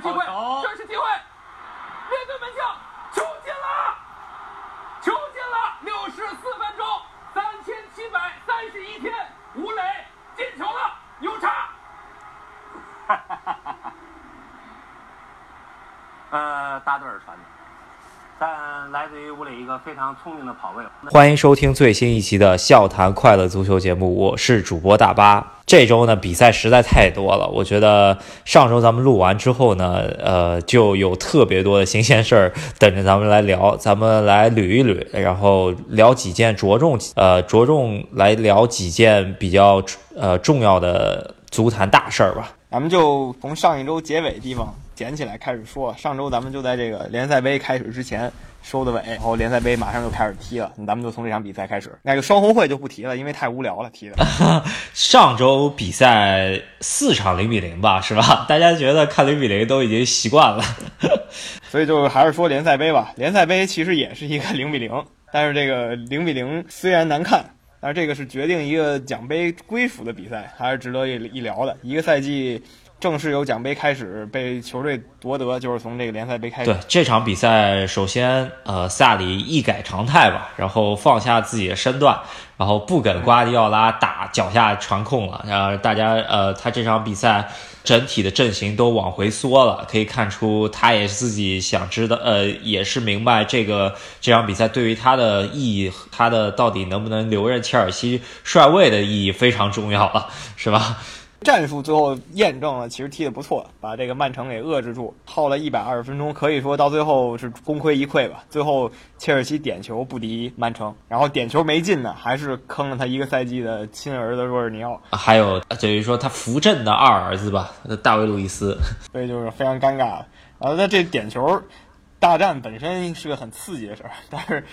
[0.00, 0.24] 机会，
[0.62, 1.04] 这是机会，
[2.10, 2.76] 面对门将，
[3.12, 3.96] 球进了，
[5.00, 6.86] 球进了，六十四分钟，
[7.34, 9.14] 三千七百三十一天，
[9.54, 9.82] 吴磊
[10.36, 11.48] 进球了，牛叉。
[13.06, 13.92] 哈哈哈哈哈。
[16.30, 17.44] 呃，大队儿传的，
[18.40, 18.48] 但
[18.92, 20.84] 来自于吴磊一个非常聪明的跑位。
[21.10, 25.54] 欢迎收听最新一期的笑谈快乐足球节目，我是主播大巴。
[25.66, 27.48] 这周呢，比赛实在太多了。
[27.48, 33.76] 我觉得上周咱们录完之后呢，呃，就有特别多的新鲜事儿等着咱们来聊。
[33.76, 39.82] 咱们来捋一捋，然后聊几件着重，呃，着重来聊几件比较
[40.16, 42.52] 呃重要的足坛大事儿吧。
[42.70, 45.94] 咱们就从上一周结尾地方捡起来开始说。
[45.96, 48.30] 上周咱们就在这个联赛杯开始之前。
[48.60, 51.96] 收的尾，然后联赛杯马上就开始踢了，咱们就从这场比赛开始。
[52.02, 54.16] 那个双红会就不提了，因为太无聊了，踢的。
[54.92, 58.44] 上周比赛四场零比零吧，是吧？
[58.50, 60.62] 大家觉得看零比零都已经习惯了，
[61.70, 63.12] 所以就还是说联赛杯吧。
[63.14, 64.90] 联赛杯其实也是一个零比零，
[65.32, 67.44] 但是这个零比零虽然难看，
[67.80, 71.74] 但是这个是决定一个奖杯归属的比赛，还是值得一一聊的。
[71.82, 72.60] 一个赛季。
[73.00, 76.72] 正式由奖杯开始被球队夺得，就是从这个联赛杯开始。
[76.72, 82.18] 对这场比赛，首先，呃，萨里一改常态吧，然后放下自己的身段，
[82.56, 85.44] 然后不给瓜迪奥拉打脚下传控了。
[85.46, 87.48] 然后大家，呃，他这场比赛
[87.84, 100.26] 整体的阵型都往回缩了，可以看出他也是自己想知道，呃，也是明白这个这场比赛对于他的意义，他的到底能不能留任切尔西帅位的意义非常重要了，
[100.56, 100.96] 是吧？
[101.40, 108.44] 战术最后验证了，其实踢得不错，把这个曼城给遏制住，耗了一百二十分钟，可以说到最后是功亏一篑吧。
[108.50, 117.72] 最后切尔西点球不敌曼城，然后点球没进呢，还是坑了他一个赛季的亲儿子若尔尼奥，还有等于说他扶正的二儿子吧，
[118.02, 118.76] 大卫路易斯，
[119.12, 120.24] 所以就是非常尴尬。
[120.58, 121.62] 然后那这点球
[122.18, 124.64] 大战本身是个很刺激的事儿，但是。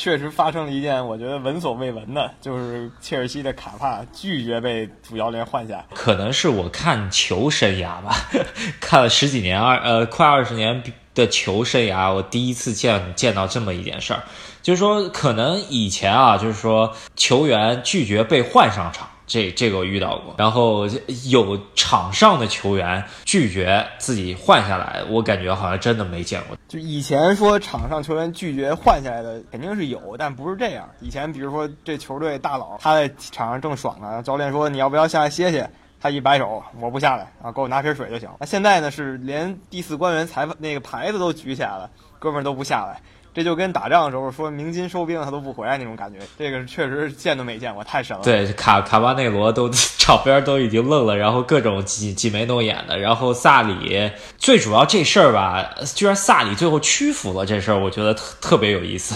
[0.00, 5.84] 确实发生了一件我觉得闻所未闻的，就是切尔西的卡帕拒绝被主教练换下。
[5.92, 8.14] 可能是我看球生涯吧，
[8.78, 10.80] 看了十几年二呃快二十年
[11.16, 14.22] 的球生涯，我第一次见见到这么一件事儿，
[14.62, 19.07] 就是说可能以前啊，就是说球员拒绝被换上场。
[19.28, 20.88] 这这个我遇到过，然后
[21.28, 26.56] 有场上的球员拒绝自己换下来，我感觉好像真的没见过。
[26.66, 30.88] 就以前说场上球员拒绝换下来的肯定是有，但不是这样。
[31.00, 38.28] 以前比如说这球队大佬他在场上正爽呢，教练说你要不要下来歇歇，他一摆手我不下来啊，给我拿瓶水就行。
[38.40, 43.00] 那现在呢是连第四官员裁判那个牌子都举起来了，哥们儿都不下来。
[43.34, 48.22] 这就跟打仗的时候说明金收兵他都不回来那种感觉，这个确实见都没见过，太神了。
[48.24, 59.14] 对，卡卡巴内罗都 场边都已经愣了，然后各种挤挤眉弄眼的，然后萨里最主要这事儿吧，居然萨里最后屈服了，这事儿我觉得特特别有意思。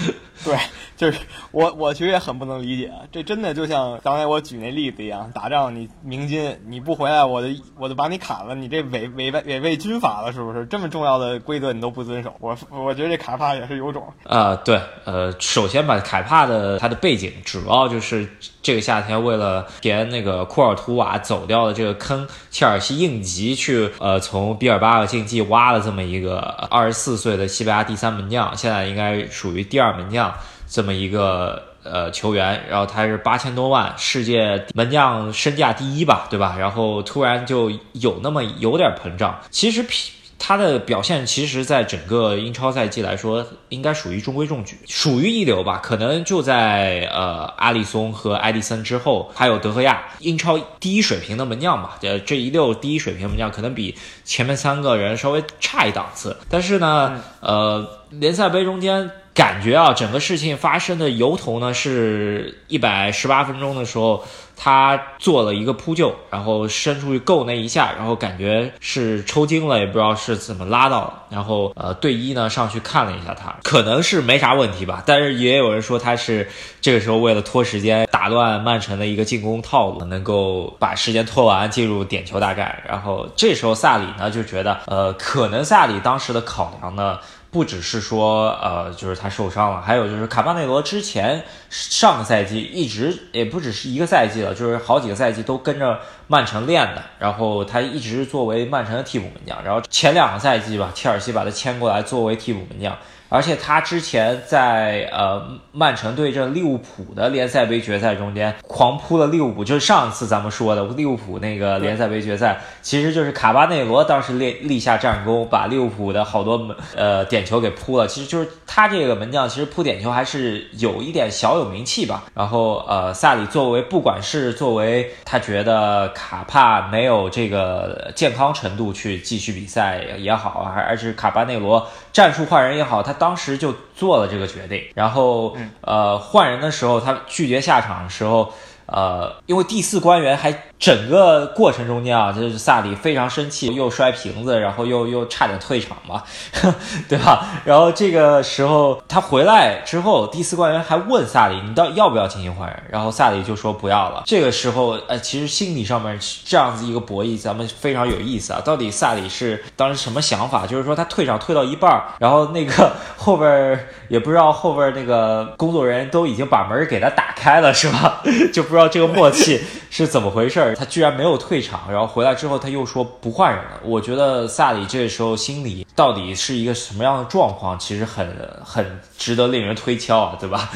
[0.44, 0.56] 对。
[0.96, 1.18] 就是
[1.50, 10.64] 我，我其实也很不能理解，这真的就像刚才我举那例子一样，打仗你鸣金你不回来，我就我就把你砍了，你这违违违违背军法了，是不是？
[10.66, 14.04] 这么重要的规则你都不遵守，我我觉得这卡帕也是有种。
[14.24, 18.28] 啊，对，呃，首先吧凯帕的他的背景主要就是
[18.62, 26.38] 这个夏天为了填那个库尔图瓦走掉的这个坑，切尔西应急去呃从比尔巴鄂竞技挖了这么一个
[26.70, 30.32] 二十四岁的西班牙第三门将，现在应该属于第二门将。
[30.74, 36.56] 这么一个呃球员，然后他是八千多万，世界门将身价第一吧，对吧？
[36.58, 39.38] 然后突然就有那么有点膨胀。
[39.50, 45.80] 其实皮他的表现，其实在整个英超赛季来说，应该属于中规中矩，属于一流吧。
[45.82, 51.98] 可能就在呃阿里松和埃迪森之后，还有德赫亚，英超第一水平的门将吧。
[52.02, 56.36] 呃，这一溜第一水平门将，可能比前面三个人稍微差一档次。
[56.48, 59.10] 但是呢，呃，联赛杯中间。
[59.34, 64.24] 感觉啊，整个事情发生的由头呢，是一百十八分钟的时候，
[64.56, 76.48] 他做了一个扑救，然后伸出去够那一下，然后感觉是抽筋了，也不知道是怎么拉到了，然后呃队医呢上去看了一下他，可能是没啥问题吧，但是也有人说他是
[76.80, 87.18] 这个时候为了拖时间，打乱曼城的一个进攻套路，能够把时间拖完进入点球大战，然后这时候萨里呢就觉得，呃，可能萨里当时的考量呢。
[87.54, 91.40] 不只是说，呃，就是他受伤了，还有就是卡巴内罗之前
[91.70, 102.98] 上个赛季一直也不只是一个赛季了，就是好几个赛季都跟着曼城练的，然后他一直作为曼城的替补门将，然后前两个赛季吧，切尔西把他签过来作为替补门将。
[103.34, 118.06] 然而且他之前在呃曼城对阵利物浦的联赛杯决赛中间狂扑了利物浦，就是上次咱们说的利物浦那个联赛杯决赛，其实就是卡巴内罗当时立立下战功，把利物浦的好多门呃点球给扑了。
[118.06, 122.22] 其实就是他这个门将，其实扑点球还是有一点小有名气吧。
[122.34, 134.82] 然后呃，萨里作为不管是作为他觉得卡帕没有这个健康程度去继续比赛也好，还还是卡巴内罗战术换人也好，他当时就做了这个决定。
[134.94, 138.52] 然后呃，换人的时候他拒绝下场的时候。
[138.86, 146.22] 呃，因为第四官员还整个过程中间啊，就是萨里非常生气，又摔瓶子，然后又又差点退场嘛，
[147.08, 147.46] 对吧？
[147.64, 152.82] 然后这个时候他回来之后，第四官员还问萨里，你到要不要进行换人？
[152.90, 154.22] 然后萨里就说不要了。
[154.26, 158.60] 这个时候，呃，其实心理上面这样子一个博弈，咱们非常有意思啊。
[158.62, 160.66] 到底萨里是当时什么想法？
[160.66, 168.22] 就是说他退场退到一半，然后那个后边也不知道后边那个工作人员都已经把门给他打开了，是吧？
[168.52, 173.80] 就不知道这个默契是怎么回事儿，他居然没有退场，然后回来之后他又说不换人了。
[173.84, 178.84] 我觉得萨里这时候心里到底是一个什么样的状况，其实很很
[179.16, 180.70] 值得令人推敲啊，对吧？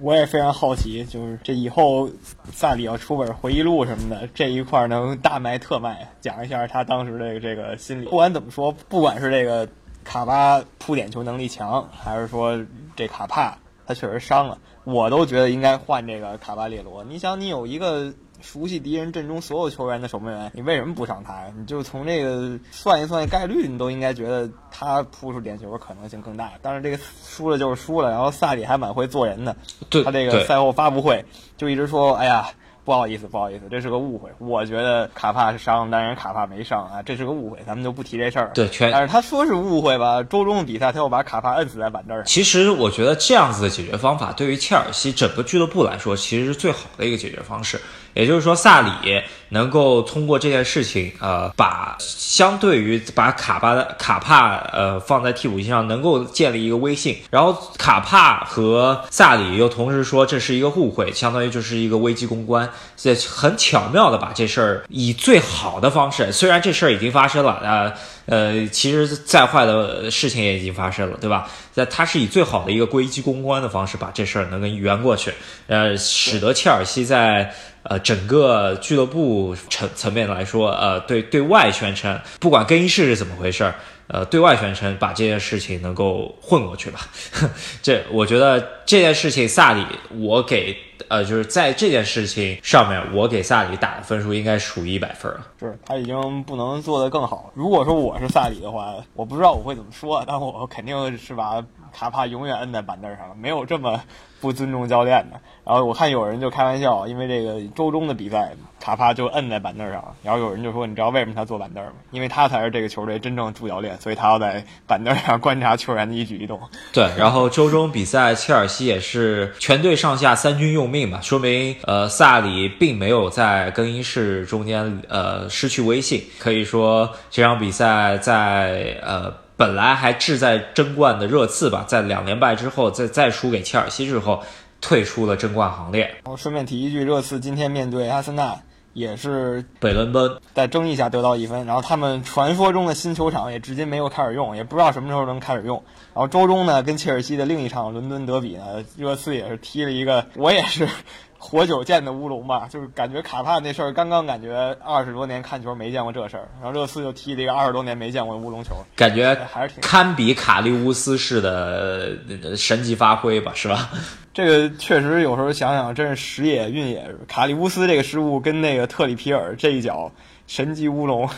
[0.00, 2.10] 我也非常好奇，就是这以后
[2.52, 8.06] 萨里要出本回忆录什么的，这一块能大卖特卖，讲一下他当时这个这个心理。
[8.06, 9.68] 不管怎么说，不管是这个
[10.02, 12.60] 卡巴扑点球能力强，还是说
[12.96, 13.56] 这卡帕
[13.86, 14.58] 他确实伤了。
[14.84, 17.02] 我都觉得应该换这个卡巴列罗。
[17.04, 21.52] 你想，你有一个熟悉敌人阵中所有球员的守门员，你为什么不上他呀？
[21.56, 26.52] 你就从这个算一算概率，你都应该觉得他扑出点球可能性更大。
[26.62, 28.10] 但是这个输了就是输了。
[28.10, 29.56] 然后萨里还蛮会做人的，
[30.04, 31.24] 他这个赛后发布会
[31.56, 32.50] 就一直说：“哎呀。”
[32.84, 34.30] 不好意思，不好意思，这是个误会。
[34.38, 38.50] 我觉得卡帕是伤，但是卡帕没伤啊，这是个误会，咱们就不提这事儿了。
[38.54, 38.92] 对，全。
[38.92, 40.22] 但是他说是误会吧？
[40.22, 42.24] 周中的比赛他又把卡帕摁死在板凳上。
[42.26, 47.80] 其实我觉得这样子的解决方法，对于切尔西整个俱乐部来说，其实是最好的一个解决方式。
[48.14, 48.90] 也就是说，萨里
[49.50, 57.18] 能够通过这件事情，呃，把相对于把卡巴的卡帕，呃，放在替补席上，能够建立一个威信。
[57.30, 67.92] 然后卡帕和萨里又同时说这是一个误会，相当于就是一个危机公关，这很巧妙的把这事儿以最好的方式，虽然这事儿已经发生了，呃
[68.26, 71.48] 呃，其实再坏的事情也已经发生了，对吧？
[71.72, 75.32] 在他是以最好的一个危机公关的方式把这事儿能够圆过去，
[75.68, 77.54] 呃，使得切尔西在。
[77.84, 83.74] 呃，整个俱乐部层层面来说，呃，对对外宣称，不管更衣室是怎么回事儿，
[84.06, 87.00] 呃，对外宣称把这件事情能够混过去吧。
[87.82, 89.84] 这我觉得这件事情，萨里，
[90.18, 90.76] 我给
[91.08, 95.46] 呃，就是在这件事情上面，我给萨里打的分数应该属于一百分了。
[95.60, 97.52] 是他已经不能做得更好。
[97.54, 101.62] 如果说我是萨里的话，我不知道我会怎么说，但我肯定是把
[101.94, 104.02] 卡帕永远摁在板凳上了，没有这么。
[104.44, 110.14] 不尊重教练的，然后我看有人就开玩笑，因为这个周中的比赛，卡帕就摁在板凳上了。
[110.22, 111.92] 然后有人就说：“你知道为什么他坐板凳吗？
[112.10, 116.60] 因为他才是这个球队真正主教练，所以他要在板凳上 观察球员的一举一动。”
[116.92, 126.22] 对，然后周中比赛，切尔西也是全队上下三军用命嘛，说明呃萨里并没有在更衣室中间呃失去威信。
[126.38, 129.42] 可以说这场比赛在呃。
[129.56, 134.42] 本来还志在争冠的热刺吧，在两连败之后，再再输给切尔西之后，
[134.80, 136.02] 退出了争冠行列。
[136.02, 138.58] 然后顺便提一句，热刺今天面对阿森纳，
[138.92, 141.66] 也是北伦敦在争议下得到一分。
[141.66, 145.82] 然后他们传说中的新球场也至今没有开始用，也不知道什么时候能开始用。
[146.12, 150.88] 然后周中呢，跟切尔西的另一场伦敦德比呢，热刺也是踢了一个，我也是。
[151.46, 163.90] 活久见的乌龙吧，就是感觉卡帕那事儿，刚刚感觉二十多年看球没见过这事儿，然后热刺就踢了一个二十多年没见过的乌龙球，感觉还是挺堪比卡利乌斯式的神级发挥吧，是吧？
[164.32, 167.14] 这个确实有时候想想，真是时也运也。
[167.28, 170.10] 卡利乌斯这个失误跟那个特里皮尔这一脚
[170.46, 171.28] 神级乌龙，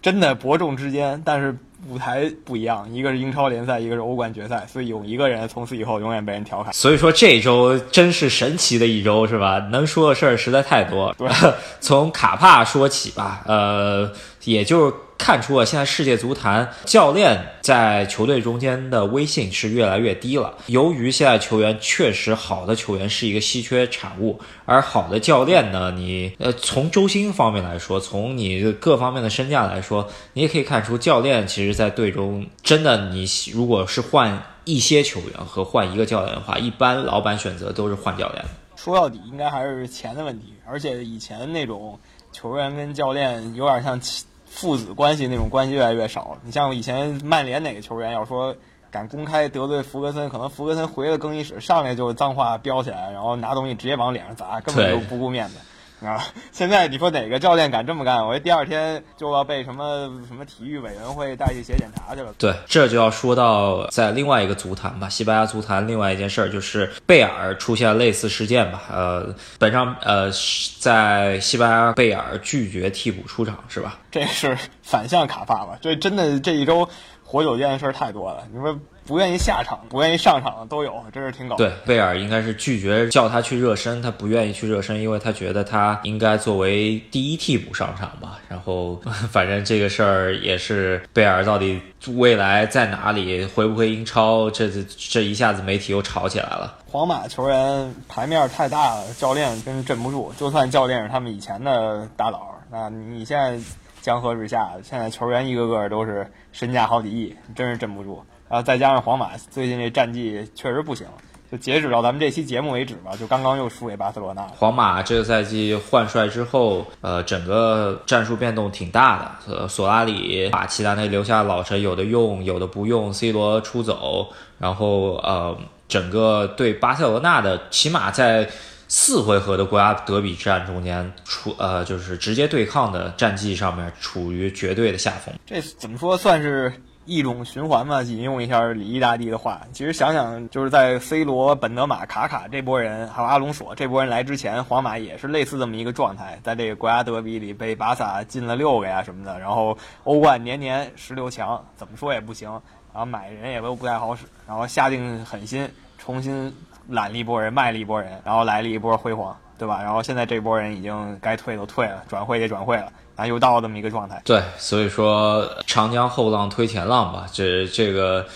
[0.00, 1.56] 真的伯仲之间，但是。
[1.88, 6.72] 舞台不一样，一个是英超联赛，一个是欧冠决赛，所以有一个人从此以后永远被人调侃。
[6.72, 9.58] 所以说这周真是神奇的一周，是吧？
[9.70, 11.14] 能说的事儿实在太多。
[11.80, 14.10] 从卡帕说起吧，呃，
[14.44, 14.92] 也就。
[15.18, 20.54] 看出了现在世界足坛教练在球队中间的威信是越来越低了。
[20.66, 38.44] 由于现在球员确实好的球员是一个稀缺产物，而好的教练呢，你呃从周薪方面来说，从你各方面的身价来说，你也可以看出教练其实在队中真的，你如果是换一些球员和换一个教练的话，一般老板选择都是换教练。
[38.76, 40.54] 说到底，应该还是钱的问题。
[40.68, 41.98] 而且以前那种
[42.30, 44.00] 球员跟教练有点像。
[44.46, 46.38] 父子关系那种关系越来越少。
[46.42, 48.56] 你像以前曼联哪个球员要说
[48.90, 55.58] 敢公开得罪福格森，可能福格森回了更衣室，上来就脏话飙起来，然后拿东西直接往脸上砸，根本就不顾面子。
[56.04, 56.22] 啊！
[56.52, 58.26] 现在你说哪个教练敢这么干？
[58.26, 62.34] 我这第二天就要被什么什么体育委员会带去写检查去了。
[62.36, 68.82] 对，这就要说到在另外一个足坛吧，西班牙足坛另外一件事儿就是贝尔出现类似事件吧。
[68.90, 70.30] 呃，本上呃
[70.78, 73.98] 在西班牙贝尔拒绝替补出场是吧？
[74.10, 75.78] 这是反向卡帕吧？
[75.80, 76.88] 这真的这一周
[77.24, 78.46] 活久见的事儿太多了。
[78.52, 78.78] 你说。
[79.06, 81.56] 不愿意下场，不愿意上场的都有，真是挺搞。
[81.56, 88.38] 对，贝尔应该是拒绝叫他去热身，他不愿意去热身，因为他觉得他应该作为第一替补上场吧。
[88.48, 96.74] 然后， 反正这个事儿也是贝尔到底未来在哪里，回不回英超，这这一下子媒体又吵起来了。
[96.90, 100.32] 皇马球员牌面太大了，教练真是镇不住。
[100.36, 103.58] 就算教练是他们以前的大佬，那你现在
[104.02, 108.24] 江河日下，现在球员一个个都是身价好几亿，真是镇不住。
[108.48, 111.06] 然后再加上皇马最近这战绩确实不行，
[111.50, 114.42] 就截止到咱们这期节目为止吧，就刚刚又输给巴塞罗那。
[114.56, 119.56] 皇马这个赛季换帅之后，呃，整个战术变动挺大的。
[119.56, 123.12] 呃，索拉里把齐达内留下老臣，有的用，有的不用。
[123.12, 125.56] C 罗出走，然后呃，
[125.88, 128.48] 整个对巴塞罗那的起码在
[128.86, 135.34] 四回合的国家德比战中间，处呃就是直接对抗的战绩上面处于绝对的下风。
[135.44, 136.72] 这怎么说算是？
[137.06, 152.50] 一种循环嘛，引用一下李毅大帝的话，其实想想，就是在 C 罗、本德马、卡卡这波人，还有阿隆索这波人来之前，皇马也是类似这么一个状态，在这个国家德比里被巴萨进了六个呀什么的，然后欧冠年年十六强，怎么说也不行，
[152.92, 156.52] 然后买人也都不太好使，然后下定狠心重新
[156.88, 159.80] 揽了一波人，卖了一波人，然后来了一波辉煌，对吧？
[159.80, 162.92] 然后现在这波人已经该退都退了，转会也转会了。
[163.16, 164.20] 啊，又到了这么一个状态。
[164.24, 167.26] 对，所以说长江后浪推前浪吧。
[167.32, 168.26] 这这个，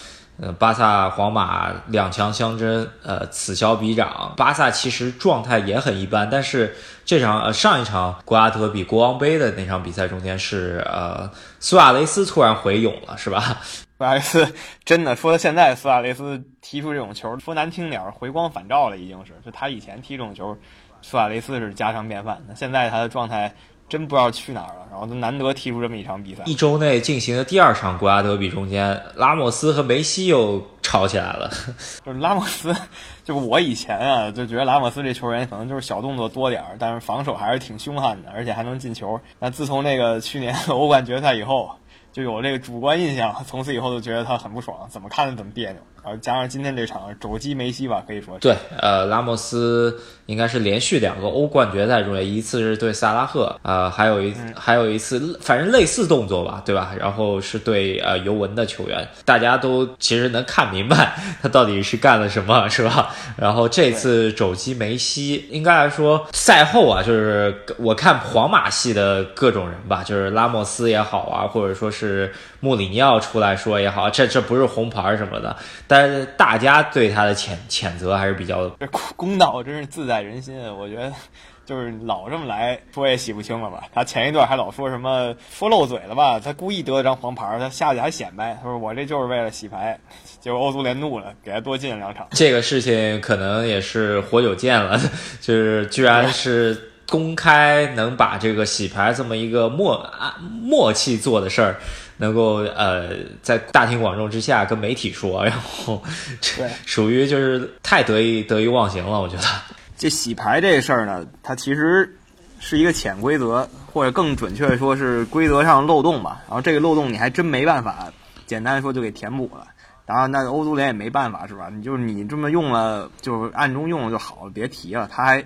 [0.40, 4.32] 呃，巴萨、皇马两强相争，呃，此消彼长。
[4.38, 13.58] 巴萨其实状态也很一般，但是这场呃上一场国家德比国王杯的那场比赛中间是呃苏亚雷斯突然回勇了，是吧？
[13.99, 14.54] 苏亚雷斯
[14.87, 19.34] 真的说现在苏亚雷斯踢出这种球，说难听点儿，回光返照了，已经是。
[19.44, 20.56] 就他以前踢这种球，
[21.02, 22.42] 苏亚雷斯是家常便饭。
[22.49, 23.54] 那现在他的状态。
[23.90, 26.44] 真不知道去哪儿了，然后就难得踢出这么一场比赛。
[26.47, 31.50] 一周内进行的第二场国家德比中间，拉莫斯和梅西又吵起来了。
[32.06, 32.75] 就是拉莫斯，
[33.25, 39.20] 就我以前啊就觉得拉莫斯这球员可能就是小动作多点儿，但是防守还是挺凶悍的，而且还能进球。
[39.40, 41.70] 那自从那个去年欧冠决赛以后。
[42.12, 45.80] 就有这个主观印象，从此以后就觉得他很不爽，怎么看着怎么别扭。
[46.02, 48.54] 然后加上今天这场肘击梅西吧，可以说对。
[48.76, 56.92] 呃，拉莫斯应该是连续两个欧冠决赛中，一次是对萨拉赫，呃，还有一还有一次，反正类似动作吧，对吧？
[56.99, 63.14] 然后是对呃尤文的球员，大家都其实能看明白他到底是干了什么，是吧？
[63.37, 72.00] 然后这次肘击梅西，应该来说赛后啊，就是我看皇马系的各种人吧，就是拉莫斯也好啊，或者说是。
[72.00, 75.54] 是穆里尼奥出来说也好，这这不是红牌什么的，
[75.90, 80.56] 但是大家对他的谴谴责还是比较公公道，真是自在人心。
[80.76, 81.12] 我觉得
[81.66, 83.82] 就是老这么来说也洗不清了吧？
[83.92, 86.38] 他前一段还老说什么说漏嘴了吧？
[86.38, 89.99] 他故意得了张黄牌，他下去还显摆，他说我这就是为了洗牌。
[90.38, 92.28] 结果欧足联怒了，给他多进了两场。
[92.30, 94.97] 这个事情可能也是活久见了，
[95.40, 96.87] 就是居然是。
[97.11, 101.76] 公开能把这个洗牌这么一个默啊默契做的事儿，
[102.20, 106.02] 能够呃在大庭广众之下跟媒体说， 然后
[106.56, 109.42] 对属于就是太得意得意忘形了，我觉得
[109.96, 112.14] 这洗牌这事儿呢，它其实
[112.58, 116.42] 是一个潜规则，或者更准确的说是规则上漏洞吧。
[116.46, 118.12] 然后这个漏洞你还真没办法
[118.46, 119.66] 简单说就给填补了。
[120.04, 121.70] 然后那欧足联也没办法是吧？
[121.72, 125.08] 你就是你这么用了，就是暗中用了就好了，别提了。
[125.10, 125.42] 他还。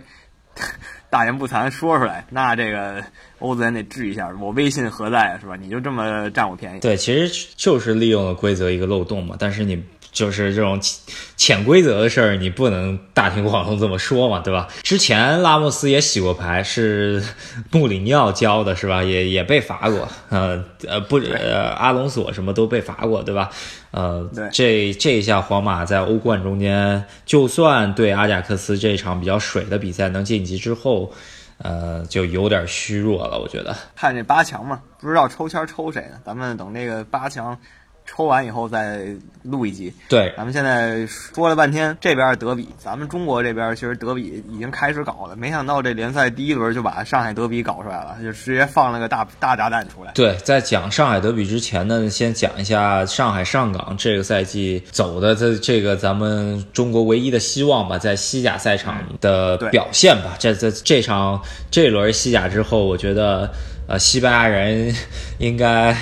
[1.14, 3.00] 大言不惭说出来，那这个
[3.38, 4.28] 欧子也得治一下。
[4.40, 5.38] 我威信何在啊？
[5.40, 5.54] 是吧？
[5.54, 6.80] 你就这么占我便宜？
[6.80, 9.36] 对，其实就是利用了规则一个漏洞嘛。
[9.38, 9.80] 但是你。
[10.14, 10.80] 就是这种
[11.36, 14.68] 潜规则的事儿，你不能大庭广众这么说嘛，对吧？
[14.82, 17.22] 之前拉莫斯也洗过牌，是
[17.72, 19.02] 穆里尼奥教的，是吧？
[19.02, 23.50] 也也被罚过，呃呃不呃阿隆索什么都被罚过，对吧？
[23.90, 31.12] 呃，这这一下皇马在欧冠中间，就算对阿贾克斯这场比较水的比赛能晋级之后，
[31.58, 33.76] 呃，就有点虚弱了，我觉得。
[33.96, 36.20] 看这八强嘛，不知道抽签抽谁呢？
[36.24, 37.58] 咱们等那个八强。
[38.06, 39.06] 抽完以后再
[39.42, 39.92] 录一集。
[40.08, 50.12] 对，咱们现在说了半天这边德比，咱们中国这边其实德比已经开始搞了，没想到这联赛第一轮就把上海德比搞出来了，就直接放了个大大炸弹出来。
[50.12, 60.36] 对，在讲上海德比之前呢，先讲一下上海上港这个赛季走的这这个咱们中国唯一的希望吧，在西甲赛场的表现吧。
[60.38, 63.50] 这这这场这轮西甲之后，我觉得
[63.88, 64.94] 呃，西班牙人
[65.38, 65.96] 应该。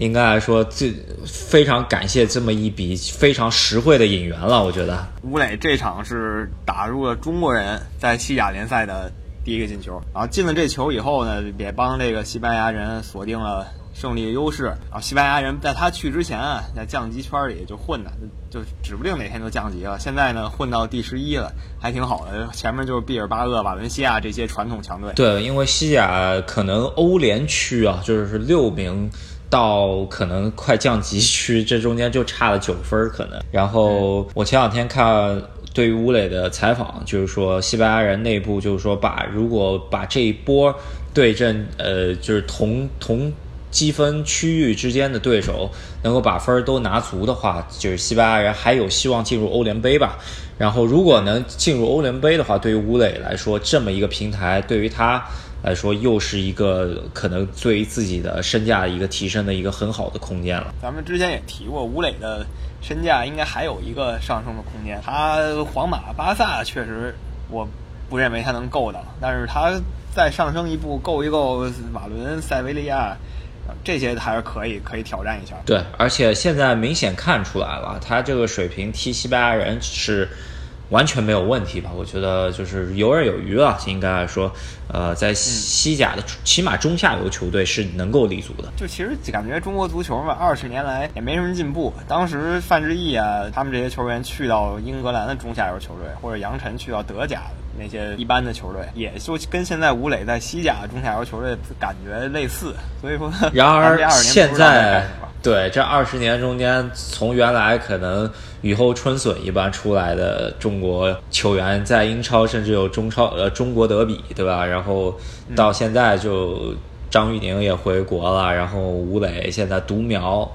[0.00, 0.90] 应该来说，这
[1.26, 4.64] 非常感谢这么一笔非常实惠的引援了。
[4.64, 9.12] 我觉得吴磊这场是打入了中国人在西甲联赛的
[9.44, 14.64] 第一个进球，然后进了这球以后呢，也帮这个西班牙人锁定了胜利的优势。
[14.64, 18.10] 然后西班牙人在他去之前啊，在降级圈里就混的，
[18.48, 19.98] 就指不定哪天就降级了。
[19.98, 22.48] 现在呢，混到第十一了，还挺好的。
[22.54, 25.12] 前面就是毕尔巴鄂、瓦伦西亚这些传统强队。
[25.14, 29.10] 对，因为西甲可能欧联区啊，就是六名。
[29.50, 33.38] 到可能快降级区，这中间就差了九分可能。
[33.50, 35.42] 然后我前两天看
[35.74, 40.74] 对于吴磊的采访，就是说西班牙人内部就是说把如果把这一波
[41.12, 43.32] 对阵呃就是同同
[43.70, 45.70] 积分区域之间的对手
[46.02, 50.18] 能够把分儿都拿足的话，就是西班牙人还有希望进入欧联杯吧。
[50.58, 55.24] 然后如果能进入欧联杯的话，对于吴磊来说，这么一个平台对于他。
[55.62, 60.72] 来说，又是一个可能对于自己的身价一个提升的一个很好的空间了。
[60.80, 62.46] 咱们之前也提过，吴磊的
[62.80, 64.98] 身价应该还有一个上升的空间。
[65.04, 65.36] 他
[65.66, 67.14] 皇马、巴萨确实，
[67.50, 67.68] 我
[68.08, 69.78] 不认为他能够到，但是他
[70.14, 73.14] 再上升一步，够一够马伦、塞维利亚，
[73.84, 75.54] 这些还是可以可以挑战一下。
[75.64, 80.28] 对，而且现在明显看出来了，他这个水平踢西班牙人是。
[80.90, 81.88] 完全没有问题吧？
[81.94, 84.52] 我觉得就是游刃有余了，应该来说，
[84.88, 88.68] 呃，在西甲的起码中下游球队是能够立足的。
[88.76, 91.92] 就其实感觉中国足球嘛，二十年来也没什么进步。
[92.08, 97.42] 当时范志毅啊，他们这些球员去到英格兰的中下游球队，或者杨晨去到德甲
[97.78, 102.74] 那些一般的球队，也就跟现在吴磊在西甲中下游球队感觉类似。
[103.00, 105.06] 所以说， 然而现在。
[105.42, 114.66] 对，这二十年中间，从原来可能雨后春笋一般出来的中国球员，在英超甚至有中超呃中国德比，对吧？
[114.66, 115.18] 然后
[115.56, 116.74] 到现在就
[117.08, 120.46] 张玉宁也回国了，然后吴磊现在独苗，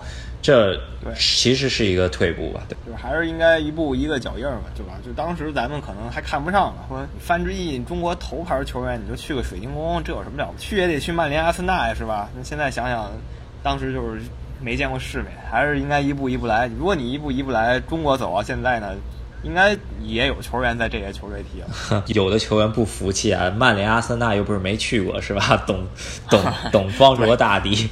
[0.45, 0.79] 这
[1.17, 2.61] 其实是一个退步吧？
[2.69, 4.93] 对，就是还是应该一步一个脚印儿吧，对吧？
[5.03, 12.29] 就当时咱们可能还看不上呢，说范志毅中国头牌球员，你就去个水晶宫，这有什么了不起去也得去曼联、阿森纳呀，是吧？
[12.37, 13.11] 那现在想想，
[13.63, 14.21] 当时就是。
[14.61, 16.71] 没见过世面，还是应该一步一步来。
[16.79, 18.95] 如果你一步一步来，中国走到现在呢，
[19.45, 22.03] 应该也有球员在这些球队踢了。
[22.07, 25.55] 有的球员不服气啊，曼联、阿森纳又不是没去过，是吧？
[25.67, 25.85] 董
[26.29, 27.87] 董 董方卓大帝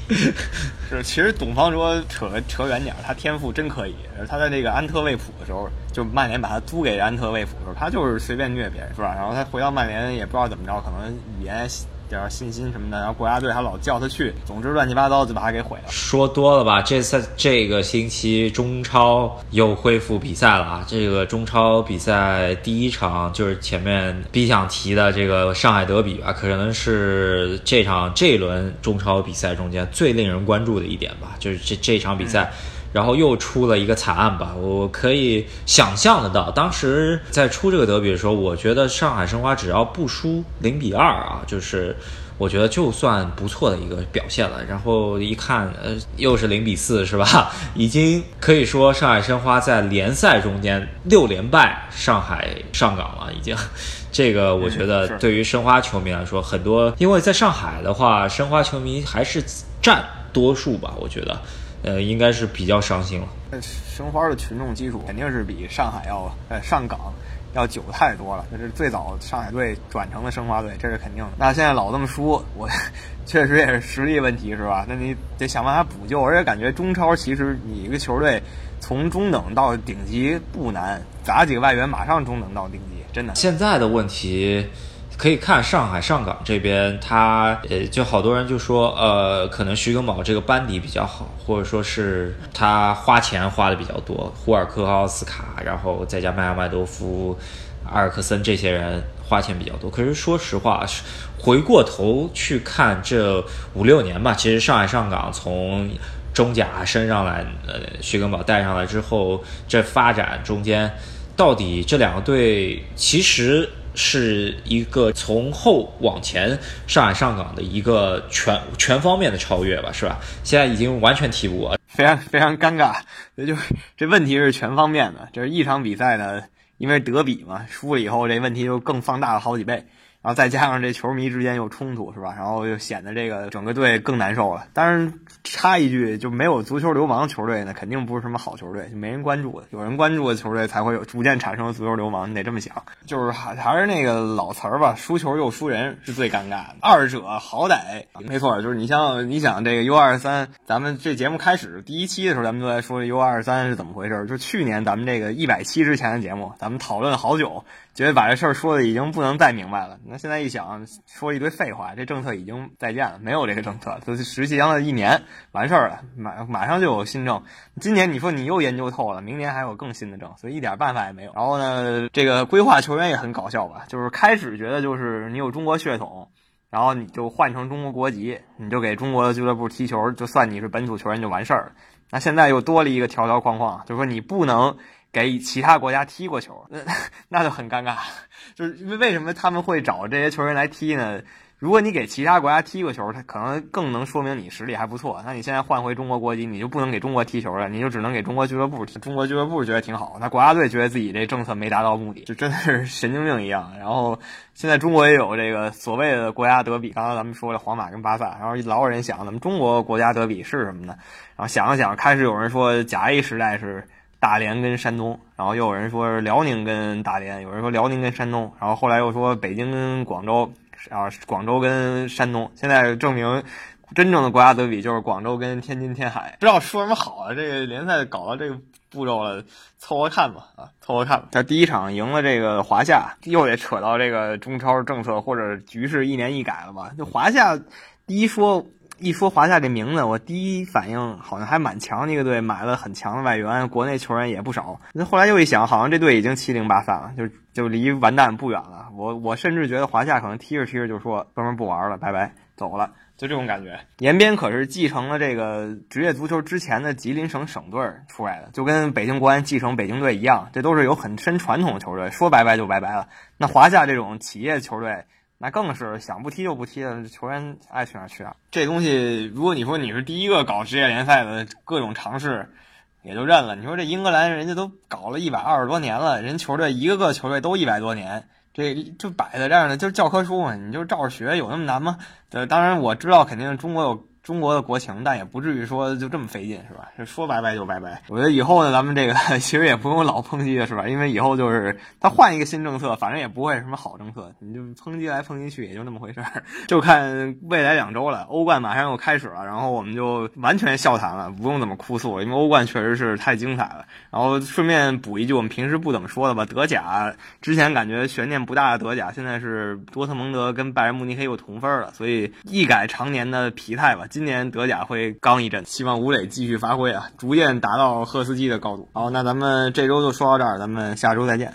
[0.89, 3.95] 是，其实董方卓扯扯远点，他天赋真可以。
[4.27, 9.13] 他在那个安特卫普的时候，就曼联把他租给安特卫普的时候，他就是随便虐别人，是吧？
[9.15, 11.69] 然后他回到曼联也不知道怎么着，可能语言。
[12.13, 15.89] 点信心什么的，然后国家队还老叫他去，总之乱七八糟就把他给毁了。
[15.89, 16.81] 说多了吧？
[16.81, 20.85] 这次这个星期中超又恢复比赛了啊！
[20.87, 32.51] 这个中超比赛第一场就是前面 B 想提的这个上海德比吧，可能是这场这一轮中超比赛中间最令人关注的一点吧，就是这这场比赛。
[32.93, 41.95] 然后又出了一个惨案吧，我可以想象得到，当时在出这个德比的时候，我觉得上海申花只要不输零比二啊，就是
[42.37, 44.63] 我觉得就算不错的一个表现了。
[44.69, 47.51] 然后一看，呃，又是零比四，是吧？
[47.73, 53.57] 已经可以说上海申花在联赛中间六连败上海上港了，已经。
[54.11, 59.43] 这个我觉得对于申花球迷来说，很多因为在上海的话，申花球迷还是
[59.81, 61.41] 占多数吧，我觉得。
[61.83, 63.27] 呃，应该是比较伤心了。
[63.61, 67.13] 申花的群众基础肯定是比上海要呃上港
[67.53, 68.45] 要久太多了。
[68.51, 71.31] 这是最早上海队转成了申花队，这是肯定的。
[71.37, 72.67] 那现在老这么输，我
[73.27, 74.85] 确实也是实力问题，是吧？
[74.87, 76.21] 那你得想办法补救。
[76.21, 78.41] 而且感觉中超其实你一个球队
[78.79, 83.35] 从中等到顶级不难，砸几个外援马上中等到顶级，真的。
[83.35, 84.67] 现在的问题。
[85.15, 97.37] 可以看上海上港这边，他呃，就好多人就说，呃，可能徐根宝这个班底比较好，或者说是他花钱花的比较多，胡尔克、奥斯卡，然后再加麦阿麦多夫、
[97.85, 99.89] 阿尔克森这些人花钱比较多。
[99.89, 100.85] 可是说实话，
[101.39, 103.41] 回过头去看这
[103.75, 105.89] 五六年吧，其实上海上港从
[106.33, 110.91] 中甲升上来，呃，徐根宝带上来之后，这发展中间，
[111.37, 113.69] 到底这两个队其实。
[113.95, 120.19] 是一个从后往前上海上港的一个全全方面的超越吧，是吧？
[120.43, 121.77] 现在已经完全踢不过。
[121.87, 122.95] 非常非常尴尬。
[123.35, 126.41] 也 就是这问题是全方面的，就是一场比赛呢，
[126.77, 129.85] 因为德比嘛，输了以后这问题就更放大了好几倍。
[130.23, 132.33] 然后再加上这球迷之间有冲突，是吧？
[132.37, 134.67] 然后又显得这个整个队更难受了。
[134.71, 139.67] 但是插一句，就没有足球流氓球队呢，肯定不是什么好球队，就没人关注的。
[139.71, 142.83] 有人关注的球队才会有逐渐产生足球流氓，你得这么想。
[143.05, 146.75] 就是还还是那个老词儿吧，输球又输人是最尴尬的。
[146.79, 154.25] 二者好歹没错，就是你像你想这个 U 二三，咱们这节目开始第一期的时候，咱们都在说 U 二三是怎么回事。
[154.25, 157.65] 就去年咱们这个一百期之前的节目，咱们讨论好久。
[157.93, 159.99] 觉得把这事儿说的已经不能再明白了。
[160.13, 165.23] 那现在一想，说一堆废话，这政策已经再见了，没有这个政策，就实际上了一年
[165.53, 167.41] 完事儿了，马马上就有新政。
[167.81, 171.33] 今年你说你又研究透了，明年还有更新的政，所以一点办法也没有。
[171.33, 173.85] 然后呢，这个规划球员也很搞笑吧？
[173.87, 176.29] 就是开始觉得就是你有中国血统，
[176.69, 181.71] 然后你就换成中国国籍，你就给中国的俱乐部踢球，就算你是本土球员就完事儿了。
[182.11, 184.77] 那现在又多了一个条条框框，就是说你不能。
[185.13, 186.79] 给其他国家踢过球， 那
[187.29, 187.95] 那就很尴尬。
[188.55, 191.21] 就是为什么他们会找这些球员来踢呢？
[191.59, 195.23] 如果你给其他国家踢过球，他可能更能说明你实力还不错。
[195.25, 198.99] 那你现在换回中国国籍，你就不能给中国踢球了，你就只能给中国俱乐部踢。
[198.99, 203.75] 中国俱乐部觉得挺好，那国家队觉得自己这政策没达到目的，就真的是神经病一样。
[203.79, 204.19] 然后
[204.53, 210.97] 现在中国也有这个所谓的国家德比，刚才咱们说了皇马跟巴萨，然后老有人想，咱们中国国家德比是什么呢？
[211.37, 213.87] 然后想了想，开始有人说甲 A 时代是。
[214.23, 220.49] 大连跟山东，然后又有人说辽宁跟大连，有人说辽宁跟山东，然后后来又说北京跟广州，
[220.89, 222.49] 啊，广州跟山东。
[222.55, 223.43] 现在证明，
[223.93, 226.37] 真正的国家德比就是广州跟天津天海。
[226.39, 227.33] 不知道说什么好啊！
[227.33, 228.57] 这个联赛搞到这个
[228.89, 229.43] 步骤了，
[229.77, 231.27] 凑合看吧，啊，凑合看吧。
[231.33, 236.91] 他第一场赢了这个华夏，又得扯到这个中超政策或者局势一年一改了吧？
[236.97, 237.59] 就华夏，
[238.07, 238.65] 第一说。
[239.03, 244.79] 一说华夏这名字，我第一反应好像还蛮强的一个队，买了很强的外援，国内球员也不少。
[244.93, 248.87] 那后来又一想，好像这队已经七零八散了，就就离完蛋不远了。
[248.95, 253.77] 我我甚至觉得华夏可能踢着踢着就说哥们不玩了，拜拜，走了，就这种感觉。
[253.97, 263.09] 延边可是继承了这个职业足球之前的吉林省省队出来的，就跟北京国安继承北京队一样，这都是有很深传统的球队，说拜拜就拜拜了。
[263.37, 265.03] 那华夏这种企业球队。
[265.43, 268.33] 那更是想不踢就不踢了，球员爱去哪去啊。
[268.49, 272.49] 这东西，如果你说你是第一个搞职业联赛的各种尝试，
[273.01, 273.53] 也就认了。
[273.57, 281.97] 你说这英格兰人家都搞了一百二十多年了，人球队一个个球队都一百多年，这就摆在这儿呢，就是教科书嘛，你就照着学，有那么难吗？
[282.31, 284.07] 呃，当然我知道，肯定中国有。
[284.23, 286.87] 中国的国情，但也不至于说就这么费劲，是吧？
[287.05, 288.01] 说拜拜就拜拜。
[288.07, 290.87] 我觉得以后呢，咱们这个 其实也不用老抨击了，是吧？
[290.87, 296.41] 因为以后就是他换一个新政策，反正也不会什么好政策，你就抨击来抨击去，也就那么回事儿。
[296.67, 303.85] 就看未来两周了，欧冠马上又开始了，然后我们就完全笑谈了，不用怎么哭诉，因为欧冠确实是太精彩了。
[304.09, 314.05] 然后顺便补一句，我们平时不怎么说的吧，德甲之前感觉悬念不大的德甲，现在是多特蒙德跟拜仁慕尼黑又同分了，所以一改常年的疲态吧。
[314.13, 318.87] 今年德甲会刚一阵，希望吴磊继续发挥啊，逐渐达到赫斯基的高度。
[318.93, 321.53] 好，那咱们这周就说到这儿，咱们下周再见。